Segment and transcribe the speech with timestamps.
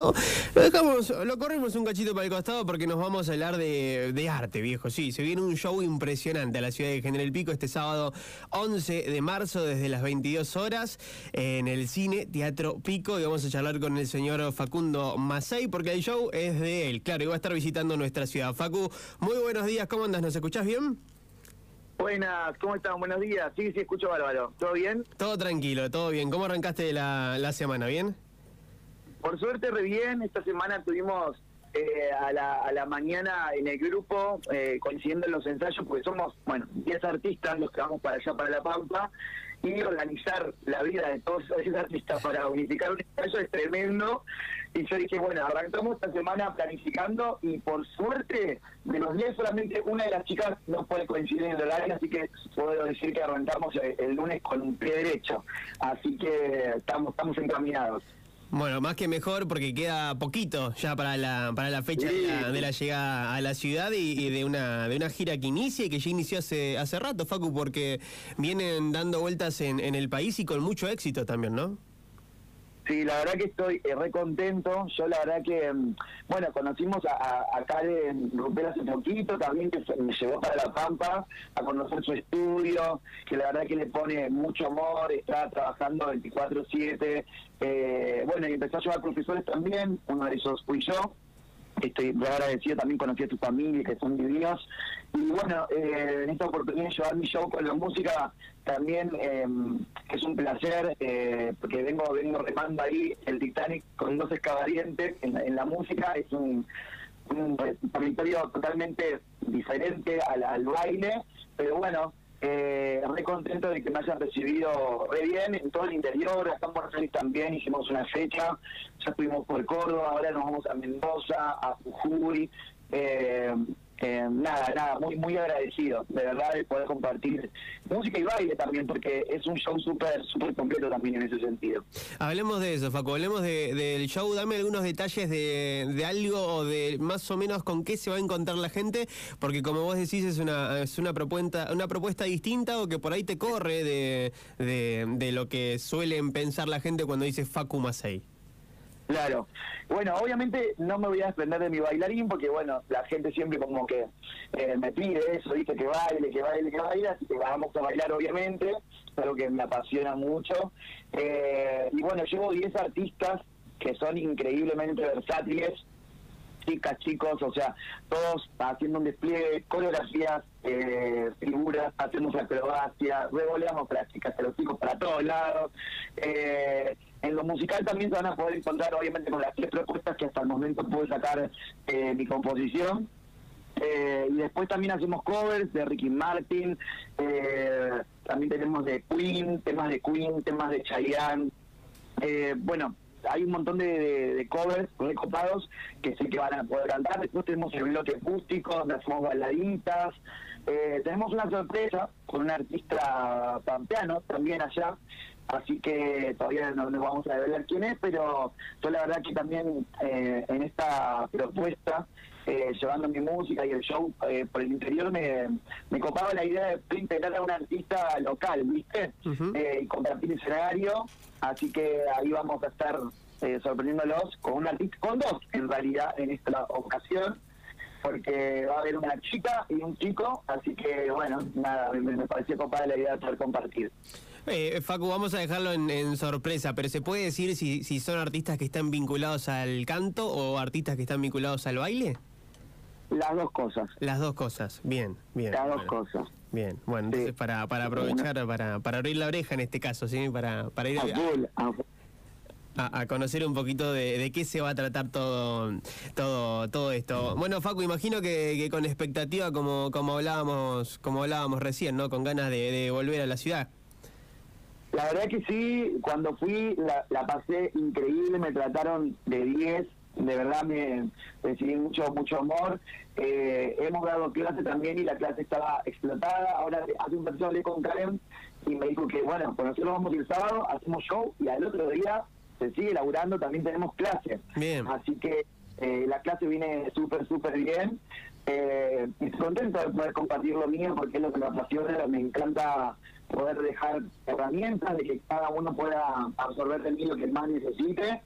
[0.00, 4.28] Lo dejamos, lo corremos un cachito para el costado porque nos vamos a hablar de,
[4.30, 4.90] arte, viejo.
[4.90, 8.12] Sí, se viene un show impresionante a la ciudad de General Pico este sábado
[8.50, 11.00] 11 de marzo desde las 22 horas
[11.32, 15.92] en el cine Teatro Pico y vamos a charlar con el señor Facundo Masei porque
[15.92, 17.02] el show es de él.
[17.02, 18.54] Claro, y va a estar visitando nuestra ciudad.
[18.54, 20.22] Facu, muy buenos días, ¿cómo andas?
[20.22, 20.96] ¿Nos escuchás bien?
[21.98, 23.00] Buenas, ¿cómo están?
[23.00, 23.50] Buenos días.
[23.56, 24.52] Sí, sí, escucho bárbaro.
[24.60, 25.02] ¿Todo bien?
[25.16, 26.30] Todo tranquilo, todo bien.
[26.30, 27.88] ¿Cómo arrancaste la, la semana?
[27.88, 28.14] ¿Bien?
[29.20, 30.22] Por suerte, re bien.
[30.22, 31.40] Esta semana tuvimos
[31.74, 36.02] eh, a, la, a la mañana en el grupo, eh, coincidiendo en los ensayos, porque
[36.02, 39.10] somos, bueno, 10 artistas los que vamos para allá, para La Pampa,
[39.62, 44.24] y organizar la vida de todos esos artistas para unificar un ensayo es tremendo.
[44.72, 49.80] Y yo dije, bueno, arrancamos esta semana planificando y por suerte, de los 10 solamente
[49.84, 53.22] una de las chicas no puede coincidir en el horario, así que puedo decir que
[53.22, 55.44] arrancamos el, el lunes con un pie derecho.
[55.80, 58.04] Así que estamos, estamos encaminados.
[58.50, 62.70] Bueno, más que mejor porque queda poquito ya para la para la fecha de, la,
[62.70, 66.08] llegada a la ciudad y, de una de una gira que inicia y que ya
[66.08, 68.00] inició hace hace rato, Facu, porque
[68.38, 71.76] vienen dando vueltas en, en el país y con mucho éxito también, ¿no?
[72.88, 74.86] Sí, la verdad que estoy eh, re contento.
[74.96, 75.94] Yo la verdad que, mm,
[76.26, 81.26] bueno, conocimos a, a, Karen Rupel hace poquito, también que me llevó para La Pampa
[81.54, 87.24] a conocer su estudio, que la verdad que le pone mucho amor, está trabajando 24-7.
[87.60, 91.12] Eh, bueno, y empezó a llevar profesores también, uno de ellos fui yo
[91.86, 94.68] estoy muy agradecido, también conocí a tu familia, que son divinos.
[95.14, 98.32] Y bueno, eh, en esta oportunidad de llevar mi show con la música
[98.64, 99.46] también eh,
[100.12, 105.36] es un placer, eh, porque vengo vengo remando ahí el Titanic con dos escabarientes en,
[105.38, 106.66] en la música, es un,
[107.30, 107.56] un
[107.92, 111.22] territorio totalmente diferente al, al baile,
[111.56, 115.94] pero bueno, eh, re contento de que me hayan recibido re bien en todo el
[115.94, 116.68] interior, acá
[116.98, 118.58] en también hicimos una fecha,
[119.04, 122.50] ya estuvimos por Córdoba, ahora nos vamos a Mendoza, a Jujuy,
[122.92, 123.54] eh,
[124.00, 127.50] eh, nada, nada, muy muy agradecido, de verdad, de poder compartir
[127.90, 131.84] música y baile también, porque es un show súper súper completo también en ese sentido.
[132.18, 136.96] Hablemos de eso, Facu, hablemos del show, dame algunos detalles de, de algo o de
[137.00, 140.24] más o menos con qué se va a encontrar la gente, porque como vos decís
[140.24, 144.32] es una, es una propuesta, una propuesta distinta o que por ahí te corre de,
[144.58, 148.22] de, de lo que suelen pensar la gente cuando dice Facu Masei.
[149.08, 149.48] Claro.
[149.88, 153.58] Bueno, obviamente no me voy a desprender de mi bailarín porque, bueno, la gente siempre
[153.58, 154.04] como que
[154.52, 157.80] eh, me pide eso, dice que baile, que baile, que baile, así que vamos a
[157.80, 160.72] bailar obviamente, es algo que me apasiona mucho.
[161.12, 163.40] Eh, y bueno, llevo 10 artistas
[163.78, 165.72] que son increíblemente versátiles,
[166.68, 167.74] chicas, chicos, o sea,
[168.08, 174.98] todos haciendo un despliegue, coreografías, eh, figuras, hacemos acrobacia, revoleamos prácticas a los chicos para
[174.98, 175.72] todos lados.
[176.16, 180.16] Eh, en lo musical también se van a poder encontrar, obviamente, con las tres propuestas
[180.16, 181.50] que hasta el momento pude sacar
[181.86, 183.08] eh, mi composición.
[184.30, 186.76] y después también hacemos covers de Ricky Martin,
[188.24, 191.50] también tenemos de Queen, temas de Queen, temas de Chayanne.
[192.58, 192.94] bueno,
[193.28, 195.68] hay un montón de, covers recopados
[196.02, 197.20] que sé que van a poder cantar.
[197.20, 200.14] Después tenemos el bloque acústico, hacemos baladitas.
[200.68, 204.96] Eh, tenemos una sorpresa con un artista pampeano también allá.
[205.48, 208.52] Así que todavía no nos vamos a revelar quién es, pero
[208.82, 212.06] yo la verdad que también eh, en esta propuesta,
[212.44, 214.12] eh, llevando mi música y el show
[214.52, 215.48] por el interior, me,
[215.88, 219.12] me copaba la idea de integrar a un artista local, ¿viste?
[219.80, 221.06] y compartir escenario
[221.40, 222.98] Así que ahí vamos a estar
[223.40, 227.38] eh, sorprendiéndolos con un artista, con dos en realidad en esta ocasión,
[228.02, 232.26] porque va a haber una chica y un chico, así que bueno, nada, me, me
[232.26, 233.92] pareció copada la idea de poder compartir.
[234.50, 238.56] Eh, Facu, vamos a dejarlo en, sorpresa, pero ¿se puede decir si, si son artistas
[238.56, 242.16] que están vinculados al canto o artistas que están vinculados al baile?
[243.10, 243.88] Las dos cosas.
[244.00, 245.52] Las dos cosas, bien, bien.
[245.52, 246.28] Las dos cosas.
[246.50, 250.30] Bien, bueno, entonces para, para aprovechar, para, para abrir la oreja en este caso, ¿sí?
[250.30, 251.72] Para, para ir a, a,
[253.08, 255.72] conocer un poquito de, de, qué se va a tratar todo,
[256.14, 257.34] todo, todo esto.
[257.36, 262.08] Bueno, Facu, imagino que, que, con expectativa, como, como hablábamos, como hablábamos recién, ¿no?
[262.08, 263.68] Con ganas de, de volver a la ciudad.
[264.92, 269.86] La verdad que sí, cuando fui la, la pasé increíble, me trataron de 10,
[270.16, 271.10] de verdad me
[271.42, 272.80] recibí mucho mucho amor.
[273.16, 276.52] Eh, hemos dado clase también y la clase estaba explotada.
[276.52, 278.20] Ahora hace un rato hablé con Karen
[278.66, 281.90] y me dijo que, bueno, pues nosotros vamos el sábado, hacemos show y al otro
[281.90, 282.24] día
[282.58, 284.40] se sigue laburando, también tenemos clases.
[284.56, 284.86] Bien.
[284.88, 285.46] Así que
[285.78, 287.98] eh, la clase viene súper, súper bien.
[288.46, 292.06] Eh, y estoy contento de poder compartir lo mío porque es lo que me apasiona,
[292.06, 292.96] me encanta
[293.28, 298.22] poder dejar herramientas de que cada uno pueda absorber de mí lo que más necesite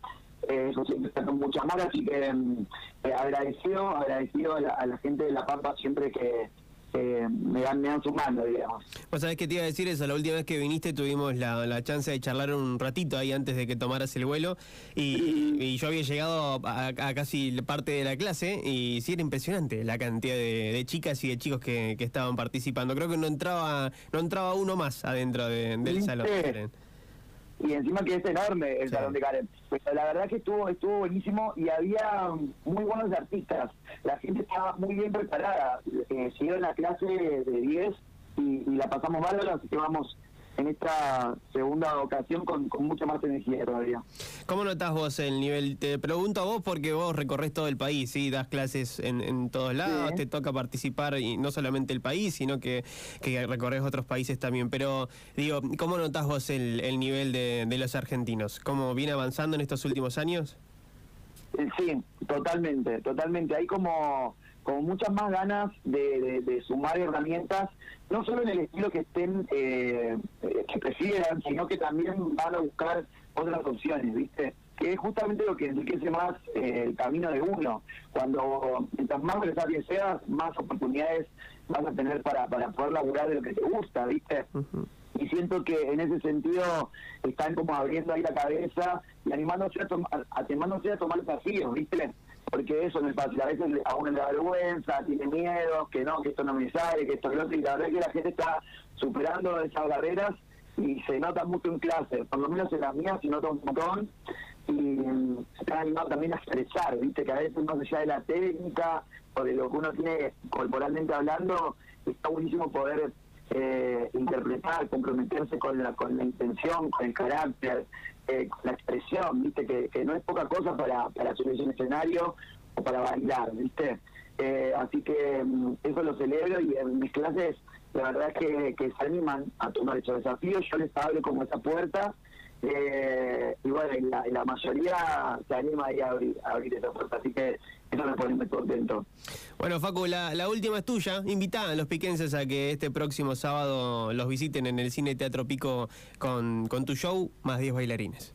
[0.48, 2.66] eh, eso siempre está con mucha amor, así que mm,
[3.04, 6.50] eh, agradecido, agradecido a la, a la gente de La Pampa siempre que
[6.94, 8.84] eh, me dan me dan su mano, digamos.
[9.10, 11.66] Vos sabés que te iba a decir eso, la última vez que viniste tuvimos la,
[11.66, 14.56] la chance de charlar un ratito ahí antes de que tomaras el vuelo
[14.94, 19.22] y, y yo había llegado a, a casi parte de la clase y sí era
[19.22, 22.94] impresionante la cantidad de, de chicas y de chicos que, que estaban participando.
[22.94, 26.02] Creo que no entraba no entraba uno más adentro de- del ¿Viste?
[26.06, 26.26] salón.
[27.62, 28.94] Y encima que es enorme el Sí.
[28.94, 29.48] salón de Karen.
[29.70, 32.30] Pero la verdad que estuvo estuvo buenísimo y había
[32.64, 33.70] muy buenos artistas.
[34.04, 35.80] La gente estaba muy bien preparada.
[36.10, 37.94] Eh, siguieron la clase de 10
[38.36, 40.18] y, y la pasamos bárbaro, así que vamos
[40.56, 44.02] en esta segunda ocasión con, con mucha más energía todavía.
[44.46, 45.78] ¿Cómo notás vos el nivel?
[45.78, 48.30] Te pregunto a vos porque vos recorres todo el país, ¿sí?
[48.30, 50.16] Das clases en, en todos lados, Sí.
[50.16, 52.84] te toca participar y no solamente el país, sino que,
[53.22, 54.68] que recorres otros países también.
[54.68, 58.60] Pero digo, ¿cómo notás vos el, el nivel de, de los argentinos?
[58.60, 60.56] ¿Cómo viene avanzando en estos últimos años?
[61.58, 61.92] Eh, Sí,
[62.26, 63.54] totalmente, totalmente.
[63.56, 67.68] Hay como, como muchas más ganas de, de- de sumar herramientas,
[68.10, 72.54] no solo en el estilo que estén, eh, eh, que prefieran, sino que también van
[72.54, 73.04] a buscar
[73.34, 74.54] otras opciones, ¿viste?
[74.76, 77.82] Que es justamente lo que enriquece más eh, el camino de uno.
[78.12, 81.26] Cuando, mientras más versátil seas, más oportunidades
[81.68, 84.44] vas a tener para, para poder laburar de lo que te gusta, ¿viste?
[85.18, 86.90] Y siento que en ese sentido
[87.22, 92.10] están como abriendo ahí la cabeza y animándose a, tomar animándose a tomar desafíos, ¿viste?
[92.50, 96.04] Porque eso no es fácil, a veces a uno le da vergüenza, tiene miedo, que
[96.04, 97.94] no, que esto no me sale, que esto que lo otro, y la verdad es
[97.94, 98.62] que la gente está
[98.96, 100.34] superando esas barreras
[100.76, 103.60] y se nota mucho en clase, por lo menos en las mías se nota un
[103.64, 104.08] montón
[104.68, 107.24] y mm, se están animando también a expresar, ¿viste?
[107.24, 109.02] Que a veces más allá de la técnica
[109.34, 113.12] o de lo que uno tiene corporalmente hablando, está buenísimo poder
[113.50, 117.86] eh, interpretar, comprometerse con la, con la intención, con el carácter,
[118.28, 121.70] eh, con la expresión, viste que, que no es poca cosa para, para subirse un
[121.70, 122.36] escenario
[122.74, 123.98] o para bailar, viste.
[124.38, 127.56] Eh, así que mm, eso lo celebro y en mis clases
[127.94, 131.42] la verdad es que, que se animan a tomar esos desafíos, yo les abro como
[131.42, 132.14] esa puerta
[132.62, 137.16] eh, y bueno, y la, mayoría se anima ahí a abrir, a abrir esa puerta,
[137.16, 137.58] así que
[137.90, 139.04] eso me pone muy contento.
[139.58, 141.22] Bueno, Facu, la, última es tuya.
[141.26, 145.44] Invita a los piquenses a que este próximo sábado los visiten en el Cine Teatro
[145.44, 145.88] Pico
[146.18, 148.34] con, con tu show, más 10 bailarines.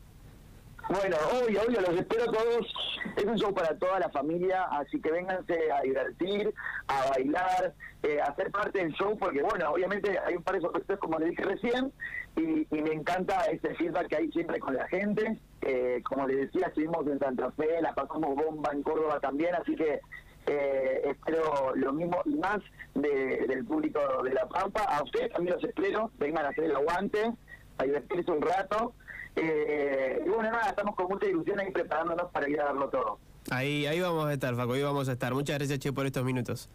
[0.89, 2.73] Bueno, obvio, obvio, los espero a todos.
[3.17, 6.53] Es un show para toda la familia, así que vénganse a divertir,
[6.87, 7.73] a bailar,
[8.03, 11.19] eh, a ser parte del show, porque bueno, obviamente hay un par de sorpresas, como
[11.19, 11.91] le dije recién,
[12.37, 15.37] y, y me encanta este feedback que hay siempre con la gente.
[15.61, 19.75] Eh, como les decía, estuvimos en Santa Fe, la pasamos bomba en Córdoba también, así
[19.75, 19.99] que
[20.45, 22.59] eh, espero lo mismo y más
[22.95, 24.83] de- del público de La Pampa.
[24.83, 27.33] A ustedes también los espero, vengan a hacer el aguante,
[27.79, 28.93] a divertirse un rato.
[29.39, 33.19] Eh, y bueno, nada, estamos con mucha ilusión ahí preparándonos para ir a darlo todo.
[33.51, 35.33] Ahí, ahí vamos a estar, Facu, ahí vamos a estar.
[35.33, 36.69] Muchas gracias, Che, por estos minutos.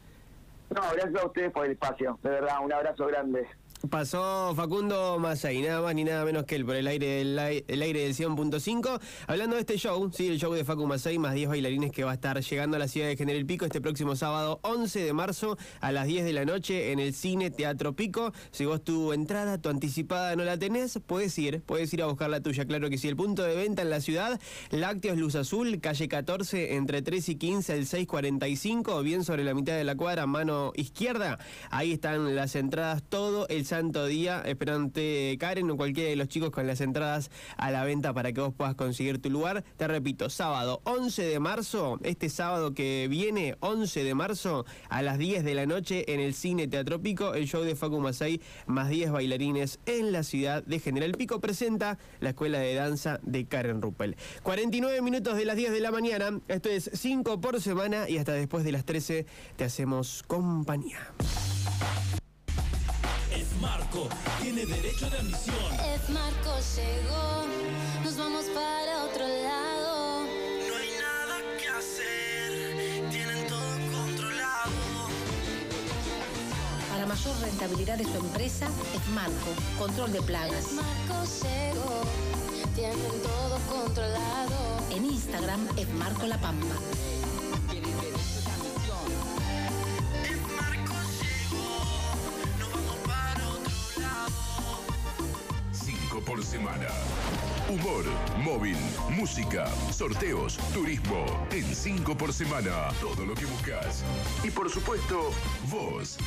[0.70, 3.47] No, gracias a ustedes por el espacio, de verdad, un abrazo grande.
[3.90, 7.82] Pasó Facundo Masay, nada más ni nada menos que él, por el aire del, el
[7.82, 9.00] aire del 100.5.
[9.26, 12.12] Hablando de este show, sí, el show de Facu Masay, más 10 bailarines que va
[12.12, 15.58] a estar llegando a la ciudad de General Pico este próximo sábado 11 de marzo
[15.81, 18.32] a las 10 de la noche en el Cine Teatro Pico.
[18.52, 22.31] Si vos tu entrada, tu anticipada no la tenés, puedes ir, puedes ir a buscar
[22.31, 23.08] la tuya, claro que sí.
[23.08, 24.40] El punto de venta en la ciudad,
[24.70, 29.54] Lácteos Luz Azul, calle 14, entre 3 y 15, el 645, o bien sobre la
[29.54, 31.40] mitad de la cuadra, mano izquierda.
[31.71, 36.50] Ahí están las entradas todo el santo día, esperante Karen o cualquiera de los chicos
[36.50, 39.64] con las entradas a la venta para que vos puedas conseguir tu lugar.
[39.79, 45.17] Te repito, sábado 11 de marzo, este sábado que viene, 11 de marzo, a las
[45.17, 48.91] 10 de la noche en el Cine Teatro Pico, el show de Facu Masay, más
[48.91, 53.81] 10 bailarines en la ciudad de General Pico, presenta la Escuela de Danza de Karen
[53.81, 54.17] Ruppel.
[54.43, 58.33] 49 minutos de las 10 de la mañana, esto es 5 por semana y hasta
[58.33, 59.25] después de las 13
[59.57, 60.99] te hacemos compañía.
[63.62, 64.09] Es Marco,
[64.42, 65.54] tiene derecho de admisión.
[65.95, 67.45] F Marco llegó,
[68.02, 70.25] nos vamos para otro lado.
[70.69, 74.73] No hay nada que hacer, tienen todo controlado.
[76.90, 78.69] Para mayor rentabilidad de su empresa,
[79.14, 80.73] Marco, control de F plagas.
[80.73, 82.02] Marco llegó,
[82.75, 84.90] tienen todo controlado.
[84.90, 86.75] En Instagram, Marco La Pampa.
[96.52, 96.88] Semana.
[97.66, 98.04] Humor,
[98.44, 98.76] móvil,
[99.09, 101.25] música, sorteos, turismo.
[101.50, 102.90] En 5 por semana.
[103.00, 104.04] Todo lo que buscas.
[104.44, 105.30] Y por supuesto,
[105.71, 106.18] vos.